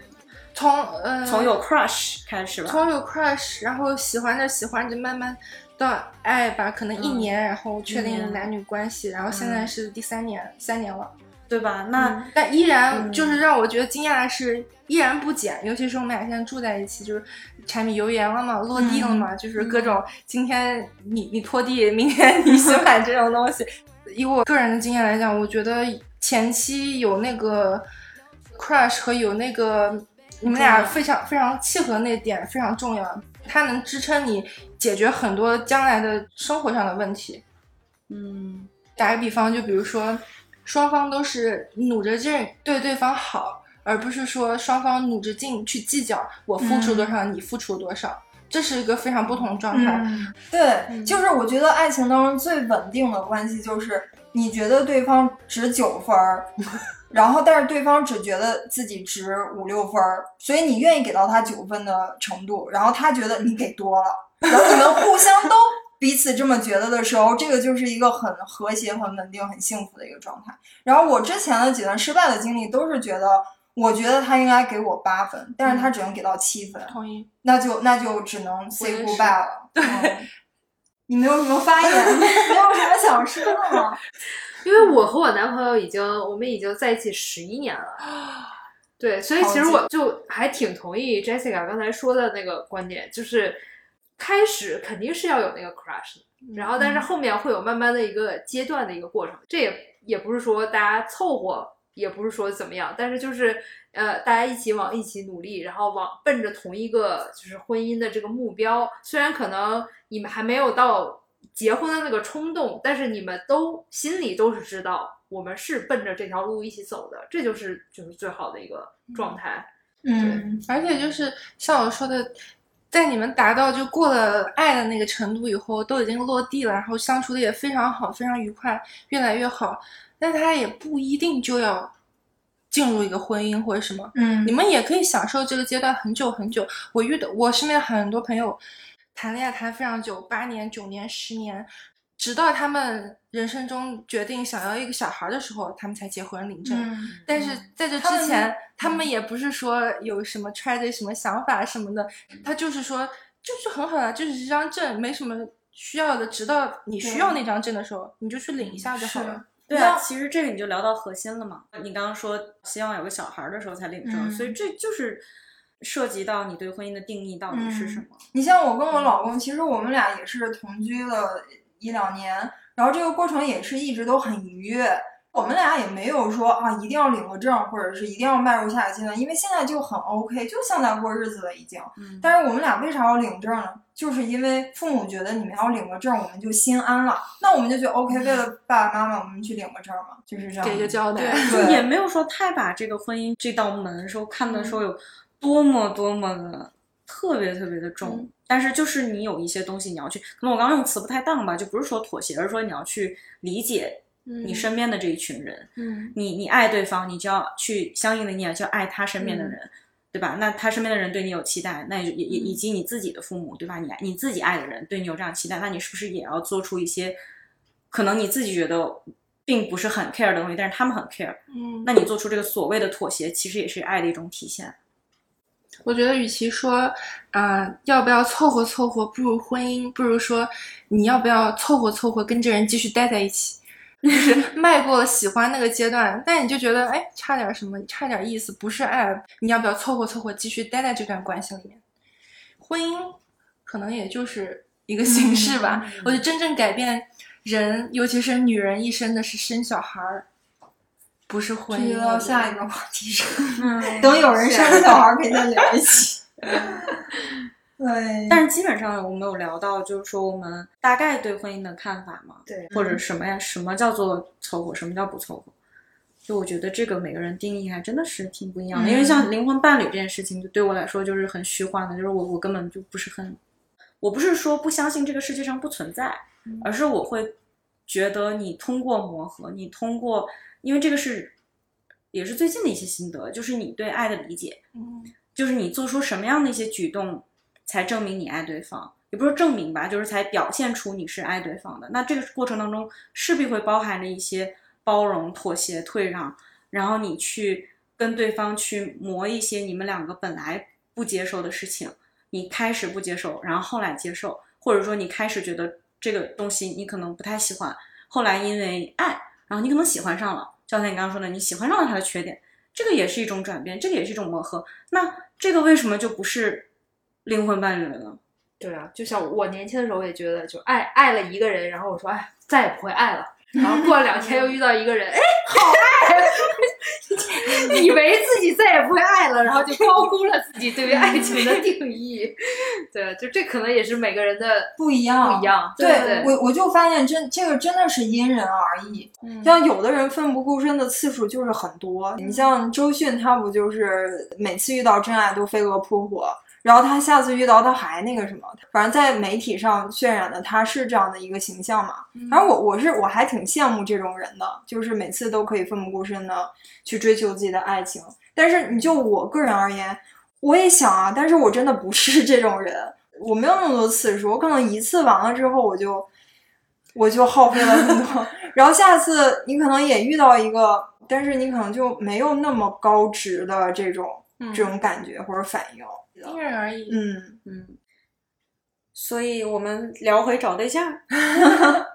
[0.53, 0.69] 从
[0.99, 2.69] 呃从有 crush 开始吧。
[2.69, 5.35] 从有 crush，然后喜欢着喜欢着，慢慢
[5.77, 11.09] 到爱吧，可能一年，然后确定嗯男女关系，然后现在是第三年，三年了。
[11.49, 11.85] 对吧？
[11.89, 17.23] 那但依然就是让我觉得惊讶的是，依然不减，尤其是我们俩现在住在一起，就是
[17.67, 23.63] 柴米油盐了嘛，落地了嘛，就是各种今天你你拖地，明天你洗碗这种东西。
[24.15, 25.85] 以我个人的经验来讲，我觉得
[26.23, 27.83] 前期有那个
[28.57, 30.01] crush 和有那个
[30.39, 34.41] 你们俩非常非常契合那点非常重要，它能支撑你
[34.79, 37.43] 解决很多将来的生活上的问题。
[38.07, 40.17] 嗯，打个比方，就比如说，
[40.63, 50.01] 双方都是努着劲对对方好，而不是说双方努着劲去计较我付出多少，你付出多少，这是一个非常不同的状态。
[50.05, 54.01] 嗯，对，就是我觉得爱情当中最稳定的关系就是
[54.33, 56.45] 你觉得对方值九分儿，
[57.09, 65.55] 然后但是对方只觉得自己值五六分儿，所以你愿意给到他九分的程度，然后他觉得你给多了， 然后你们互相都
[65.99, 70.53] 彼此这么觉得的时候，这个就是一个很和谐、很稳定、很幸福的一个状态。
[70.83, 73.27] 然后我之前的几段失败的经历都是觉得。
[73.75, 77.27] 我觉得他应该给我八分，但是他只能给到七分，同意。
[77.41, 79.67] 那就那就只能 say goodbye 了。
[79.73, 79.83] 对、
[81.13, 83.95] 你没有什么发言， 没有什么想说的吗？
[84.65, 87.97] 因为我和我男朋友已经，我们已经在一起十一年了。
[88.97, 93.55] 对，所以其实我就还挺同意 Jessica 刚才说的那个观点，就是
[94.17, 99.37] 开始肯定是要有那个 crush，的然后但是后面会有慢慢的一个阶段的一个过程。
[99.47, 103.61] 这也也不是说大家凑合，也不是说怎么样，但是就是
[103.93, 108.89] 呃，大家一起往一起努力，然后往奔着同一个就是婚姻的这个目标。
[109.03, 119.63] 虽然可能你们还没有到结婚的那个冲动，但是你们都心里都是知道，我们是奔着这条路一起走的，这就是就是最好的一个状态。
[120.03, 122.31] 嗯，而且就是像我说的，
[122.89, 129.79] 在你们达到就过了爱的那个程度以后，都已经落地了，然后相处的也非常好，非常愉快，越来越好。
[130.17, 131.89] 但他也不一定就要
[132.73, 136.67] 进入一个婚姻或者什么，嗯你们也可以享受这个阶段很久很久。
[136.91, 138.57] 我遇到我身边很多朋友
[139.13, 141.63] 谈恋爱谈非常久，八年、九年、十年，
[142.17, 146.75] 直到他们人生中决定想要一个小孩的时候，他们才结婚领证。
[146.81, 152.09] 嗯但是在这之前，他们也不是说有什么揣着什么想法什么的，
[152.43, 153.07] 他就是说
[153.43, 155.35] 就是很好啊，就是这张证没什么
[155.71, 159.45] 需要的，直到你需要那张证的时候，你就去领一下就好了。
[159.67, 161.63] 对啊，其实这个你就聊到核心了嘛。
[161.81, 165.19] 你刚刚说希望有个小孩儿的时候才领证，嗯所以这就是
[165.81, 168.05] 涉及到你对婚姻的定义到底是什么。
[168.33, 171.43] 你像我跟我老公，其实我们俩也是同居了
[171.79, 174.89] 一两年，然后这个过程也是一直都很愉悦。
[175.31, 181.81] 我们俩也没有说啊，一定要领个证，或者是一定要迈入下一个阶段，因为现在就很 OK，就像在过日子了已经。
[181.97, 183.65] 嗯但是我们俩为啥要领证呢？
[183.95, 187.17] 就是因为父母觉得你们要领个证，我们就心安了。
[187.41, 190.65] 那我们就觉得 OK，为了爸爸妈妈，我们去领个证嘛，就是这样。
[190.65, 191.31] 给个交代。
[191.51, 194.97] 对也没有说太把这个婚姻这道门说看的说有
[195.39, 196.73] 多么多么的
[197.05, 209.69] 特别特别的重，但是就是你有一些东西你要去，可能我刚刚用词不太当吧，就不是说妥协，而是说你要去理解你身边的这一群人，嗯你你爱对方，你就要去相应的你也就爱他身边的人。
[210.13, 210.37] 对吧？
[210.39, 213.79] 那他身边的人对你有期待，那也也也以及你自己的父母，对吧？
[213.79, 217.15] 你你自己爱的人对你有这样期待，那你是不是也要做出一些
[217.89, 218.87] 可能你自己觉得
[219.43, 224.71] 并不是很 care 的东西，但是他们很 care，嗯，那你做出这个所谓的妥协，其实也是爱的一种体现。
[225.83, 226.93] 我觉得与其说
[227.31, 230.47] 啊、要不要凑合凑合步入婚姻，不如说
[230.89, 233.57] 你要不要凑合凑合跟这人继续待在一起。
[234.03, 241.79] 就 是迈过了喜欢那个阶段，但你就觉得哎，差点什么，差点意思，不是爱，你要不要凑合凑合继续待在这段关系里面？
[242.59, 243.15] 婚姻
[243.63, 245.89] 可能也就是一个形式吧。
[246.03, 247.07] 我觉得真正改变
[247.43, 250.27] 人，尤其是女人一生的是生小孩儿，
[251.27, 251.97] 不是婚姻。
[251.97, 253.25] 到下一个话题上，
[253.61, 256.21] 嗯，等有人生小孩可以再聊一起。
[257.83, 263.37] 对，但是基本上我们有聊到，就是说我们大概对婚姻的看法嘛，对或者什么呀？
[263.37, 265.51] 什么叫做凑合，什么叫不凑合？
[266.21, 273.35] 就我觉得这个每个人定义还真的是挺不一样的，因为像灵魂伴侣这件事情，就对我来说就是很虚幻的，就是我我根本就不是很，
[273.99, 276.15] 我不是说不相信这个世界上不存在，
[276.63, 277.35] 而是我会
[277.85, 280.25] 觉得你通过磨合，你通过，
[280.61, 281.33] 因为这个是
[282.11, 285.03] 也是最近的一些心得，就是你对爱的理解，嗯
[285.35, 287.21] 就是你做出什么样的一些举动，
[287.65, 291.89] 才证明你爱对方，也不是证明吧，就是才表现出你是爱对方的。
[291.91, 296.35] 那这个过程当中势必会包含着一些包容、妥协、退让，
[296.69, 301.91] 然后你去跟对方去磨一些你们两个本来不接受的事情，
[302.31, 307.75] 你开始不接受，然后后来接受，或者说你开始觉得这个东西你可能不太喜欢，
[308.07, 309.07] 后来因为爱，
[309.47, 312.41] 然后你可能喜欢上了，就像你刚刚说的，你喜欢上了他的缺点。
[312.73, 314.65] 这个也是一种转变，这个也是一种磨合。
[314.89, 316.71] 那这个为什么就不是
[317.25, 318.17] 灵魂伴侣了呢？
[318.59, 323.27] 对啊，就像我年轻的时候也觉得，就爱爱了一个人，然后我说哎，再也不会爱了。
[323.51, 325.71] 然后过了两天又遇到一个人，哎，好
[326.09, 332.27] 爱， 以为自己再也不会爱了，然后就高估了自己对于爱情的定义。
[332.91, 335.71] 对，就这可能也是每个人的不一样，不一样。
[335.77, 339.11] 对对我我就发现真这个真的是因人而异。
[339.21, 346.29] 嗯像有的人奋不顾身的次数就是很多，你像周迅，他不就是每次遇到真爱都飞蛾扑火，
[346.63, 351.95] 然后他下次遇到他还那个什么，反正在媒体上渲染的他是这样的一个形象嘛。
[352.31, 356.49] 反正我我是我还挺羡慕这种人的，就是每次都可以奋不顾身的
[356.85, 358.01] 去追求自己的爱情。
[358.33, 359.95] 但是你就我个人而言，
[360.39, 362.73] 我也想啊，但是我真的不是这种人，
[363.19, 366.03] 我没有那么多次数，我可能一次完了之后我就
[366.95, 374.07] 我就耗费了很多， 然后下次你可能也遇到一个，但是你可能就没有那么高值的这种、
[374.53, 375.83] 这种感觉或者反应。
[376.25, 376.89] 因人而异。
[376.91, 377.77] 嗯，嗯，
[378.93, 380.93] 所以我们聊回找对象。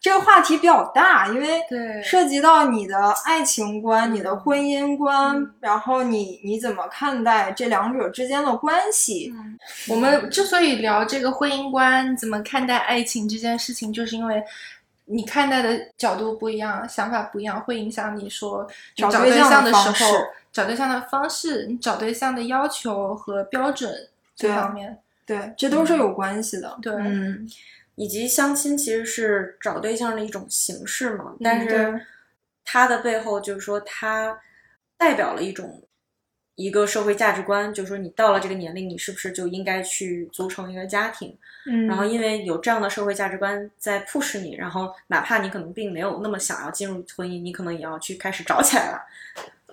[0.00, 9.34] 这个话题比较大，因为对涉及到你的爱情观、你的嗯婚姻观，然后你你怎么看待这两者之间的关系？
[9.88, 14.40] 我们之所以聊这个婚姻观，怎么看待爱情这件事情，就是因为
[15.04, 20.04] 你看待的角度不一样，想法不一样，会影响你说找找对象的时候式，
[20.58, 24.98] 找对象的方式，你找对象的要求和标准这方面。
[25.24, 26.76] 对，这都是有关系的。
[26.82, 27.48] 对嗯，
[27.94, 32.06] 以及相亲其实是找对象的一种形式嘛，但对是
[32.64, 34.36] 它的背后就是说它
[34.96, 35.80] 代表了一种
[36.56, 41.38] 一个社会价值观，就是说你到了这个年龄，你是不是就应该去组成一个家庭？
[41.66, 49.06] 嗯然后因为有这样的社会价值观在 push 你，然后哪怕你可能并没有那么想要进入婚姻，你可能也要去开始找起来了，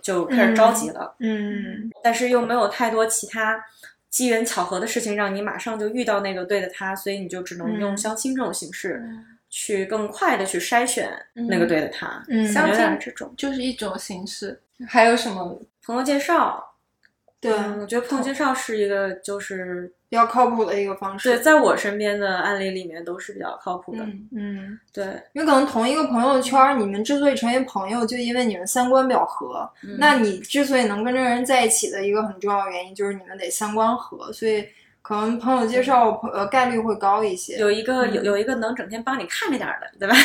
[0.05, 1.15] 就开始着急了。
[1.19, 3.59] 嗯但是又没有太多其他
[4.11, 9.03] 机缘巧合的事情让你马上就遇到那个对的他，所以你就只能用嗯相亲这种形式
[9.49, 12.23] 去更快的去筛选那个对的他。
[12.27, 14.61] 嗯相亲这种就是一种形式。
[14.87, 15.59] 还有什么？
[15.83, 16.63] 朋友介绍，
[17.39, 21.29] 对，嗯，我觉得朋友介绍是一个就是比较靠谱的一个方式。
[21.29, 24.03] 对，在我身边的案例里面都是比较靠谱的。
[24.03, 29.69] 嗯，嗯，对，因为可能同一个朋友圈儿，你们之所以成为朋友，就因为你们三观比较合。
[29.83, 34.65] 嗯那你之所以能跟这个人在一起的一个很重要的原因，就是你们得三观合，所以
[35.07, 37.57] 可能朋友介绍朋呃概率会高一些。
[37.57, 40.15] 有一个有有一个能整天帮你看着点儿的，对吧？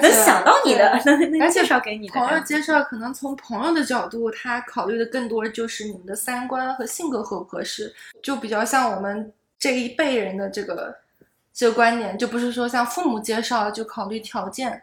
[0.00, 0.88] 能想到你的，
[1.36, 2.14] 能介绍给你的。
[2.14, 10.96] 朋友介绍可能从朋友的角度，他考虑的更多就是你们的三观和性格合不合适，就比较像我们这一辈人的这个
[11.52, 14.80] 这个观点，就不是说像父母介绍就考虑条件。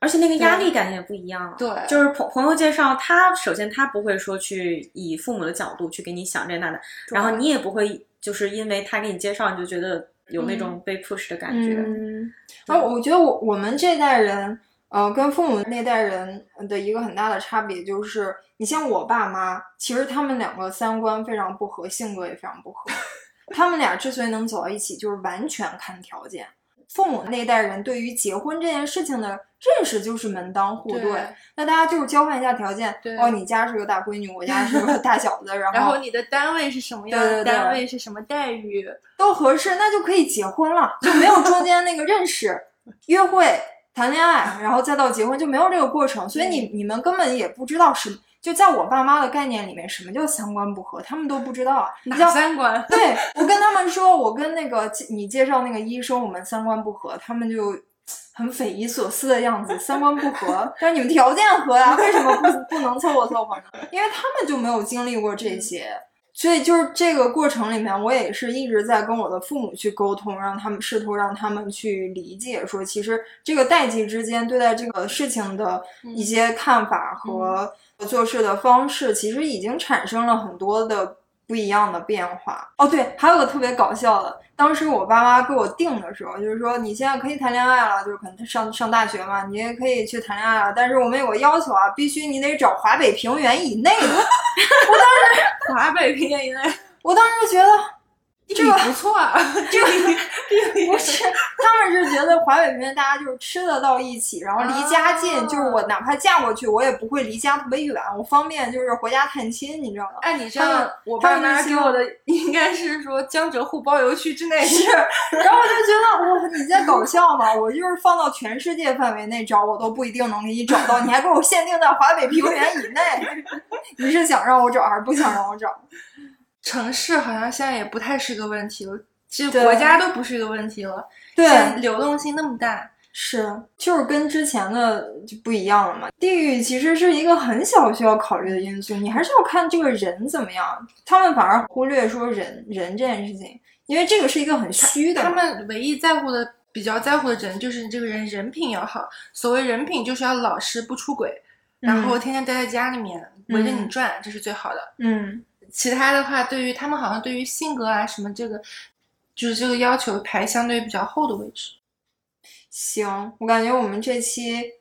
[0.00, 1.52] 而且那个压力感也不一样。
[1.58, 6.80] 对就是朋朋友介绍，他首先他不会说去以父母的角度去给你想这那的，
[7.10, 11.74] 然后你也不会就是因为他给你介绍，你就觉得有那种被 push 的感觉。
[11.86, 12.32] 嗯，
[12.66, 22.90] 然后我觉得我我们这代人，呃，跟父母那代人的一个很大的差别就是，你像我爸妈，其实他们两个三观非常不合，性格也非常不合。
[23.54, 26.46] 他们俩之所以能走到一起，就是完全看条件。
[26.88, 31.20] 父母那代人对于结婚这件事情的认识就是门当户对，对
[31.56, 32.94] 那大家就是交换一下条件。
[33.18, 37.20] 哦，你家是个大闺女，我家是个大小子，然后然后你的单位是什么样？
[37.20, 38.88] 对对对单位是什么待遇？
[39.16, 42.58] 都合适，那就可以结婚了，就没有中间那个认识、
[43.06, 43.60] 约会、
[43.92, 46.28] 谈恋爱，然后再到结婚，就没有这个过程。
[46.28, 48.16] 所以你你们根本也不知道什么，
[48.48, 51.86] 就在我爸妈的概念里面，什么叫三观不合，他们都不知道。
[52.04, 52.82] 你哪三观？
[52.88, 57.76] 对我跟他们说，我跟那个你介绍那个医生，我们三观不合，他们就
[58.32, 63.64] 很匪夷所思的样子，三观不合，但是你们条件合呀，为什么不不能凑合凑合呢？
[63.92, 65.90] 因为他们就没有经历过这些。
[66.38, 77.74] 所以就是这个过程里面，我也是一直在跟我的父母去沟通，让他们试图让他们去理解，说其实这个代际之间对待这个事情的一些看法和
[78.06, 81.16] 做事的方式，其实已经产生了很多的
[81.48, 82.70] 不一样的变化。
[82.76, 94.06] 哦，对，还有个特别搞笑的，当时我爸妈给我定的时候，就是说你现在可以谈恋爱了，就是可能上上大学嘛，你也可以去谈恋爱了，但是我们有个要求啊，必须你得找华北平原以内的。
[95.68, 96.60] 华北平原以内，
[97.02, 97.70] 我当时就觉得
[98.54, 99.38] 这个不错啊，
[99.70, 99.86] 这个
[100.86, 101.22] 不是，
[101.58, 110.12] 他们是觉得华北平原大家就是吃得到一起，然后离家近，啊就是我哪怕嫁过去，我也不会离家特别远，我方便就是回家探亲，你知道吗？
[110.22, 114.90] 哎，你知他们道我他爸妈给我的应该是说江浙沪包邮区之内是，
[115.36, 117.52] 然后我就觉得我，你在搞笑吗？
[117.54, 123.00] 我就是放到全世界范围内找，我都不一定能给你找到，你还给我限定在华北平原以内，
[123.98, 125.68] 你是想让我找还是不想让我找？
[126.68, 128.92] 城市好像现在也不太是个问题了，
[129.26, 131.02] 其实国家都不是一个问题了。
[131.34, 136.10] 对流动性那么大，是，就是跟之前的就不一样了嘛。
[136.20, 140.86] 地域其实是一个很小需要考虑的因素，你还是要看这个人怎么样。
[141.06, 145.30] 他们反而忽略说人人这件事情，因为这个是一个很虚的嘛。
[145.30, 149.08] 他们唯一在乎的、比较在乎的人就是这个人人品要好。
[149.32, 151.32] 所谓人品，就是要老实不出轨，
[151.80, 154.80] 然后天天待在家里面围着你嗯转，这是最好的。
[154.98, 155.42] 嗯
[155.78, 158.60] 其他的话，对于他们好像对于性格啊什么这个，
[159.36, 161.70] 就是这个要求排相对比较后的位置。
[162.68, 164.72] 行，我感觉我们这期，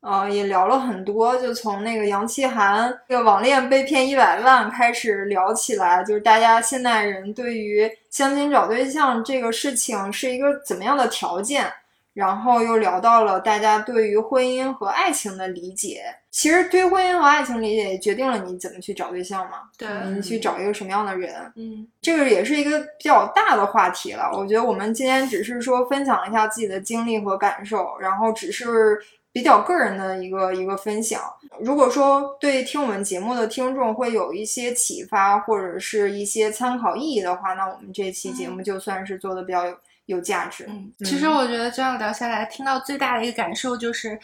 [0.00, 11.72] 呃，也聊了很多，就从那个杨奇涵这个网恋被骗一百万开始聊起来，就是大家现代人对于相亲找对象这个事情是一个怎么样的条件，
[12.12, 16.14] 然后又聊到了大家对于婚姻和爱情的理解。
[16.32, 21.30] 其实对婚姻和爱情理解也决定了你怎么去找对象嘛，对你去找一个什么样的人。
[21.56, 24.30] 嗯，这个也是一个比较大的话题了。
[24.32, 28.98] 我觉得我们今天只是说分享一下自己的经历和感受，然后只是
[29.30, 31.20] 比较个人的一个一个分享。
[31.60, 39.76] 如果说对听我们节目的听众会有一些启发或者是一些参考意义的话，那我们这期节目就算是做的比较有
[40.06, 40.66] 有价值。
[40.68, 44.18] 嗯，其实我觉得这样聊下来，听到最大的一个感受就是，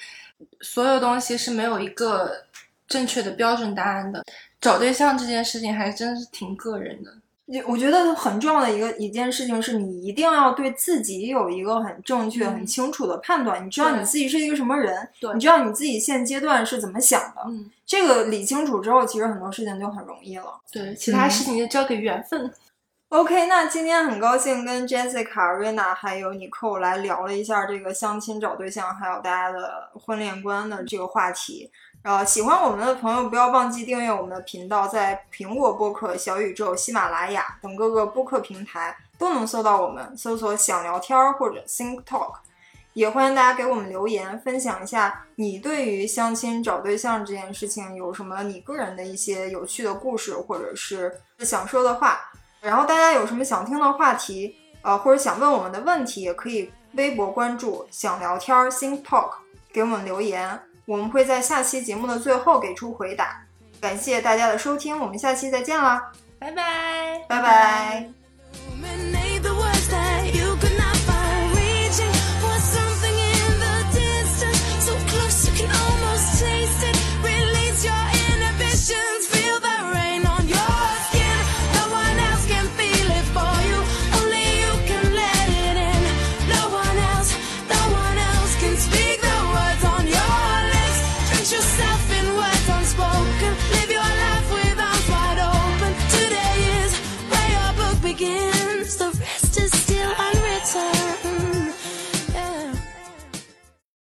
[0.60, 2.44] 所有东西是没有一个
[2.86, 4.22] 正确的标准答案的。
[4.60, 7.12] 找对象这件事情还真是挺个人的。
[7.66, 17.42] 我觉得很重要的一个一件事情是你一定要对自己有一个很正确、嗯很清楚的判断，你知道你自己是一个什么人，对你知道你自己现阶段是怎么想的。
[17.46, 20.60] 嗯，这个理清楚之后，其实很多事情就很容易了。
[20.70, 22.52] 对，其他事情就交给缘分。
[23.10, 31.70] OK，那今天很高兴跟 Jessica、Rena 还有 Nicole 来聊了一下这个相亲找对象，还有大家的婚恋观的这个话题。
[32.02, 42.34] 呃，喜欢我们的朋友不要忘记订阅我们的频道，在苹果播客、小宇宙、喜马拉雅等各个播客平台都能搜到我们，搜索“想聊天”或者 “Think Talk”。
[42.92, 52.20] 也欢迎大家给我们留言，分享一下你对于相亲找对象这件事情有什么你个人的一些有趣的故事，或者是想说的话。
[52.68, 59.30] 然后大家有什么想听的话题，呃，或者想问我们的问题，也可以微博关注“想聊天儿 Think Talk”
[59.72, 63.40] 给我们留言，我们会在下期节目的最后给出回答。
[63.80, 68.10] 感谢大家的收听，我们下期再见啦，拜拜，拜拜。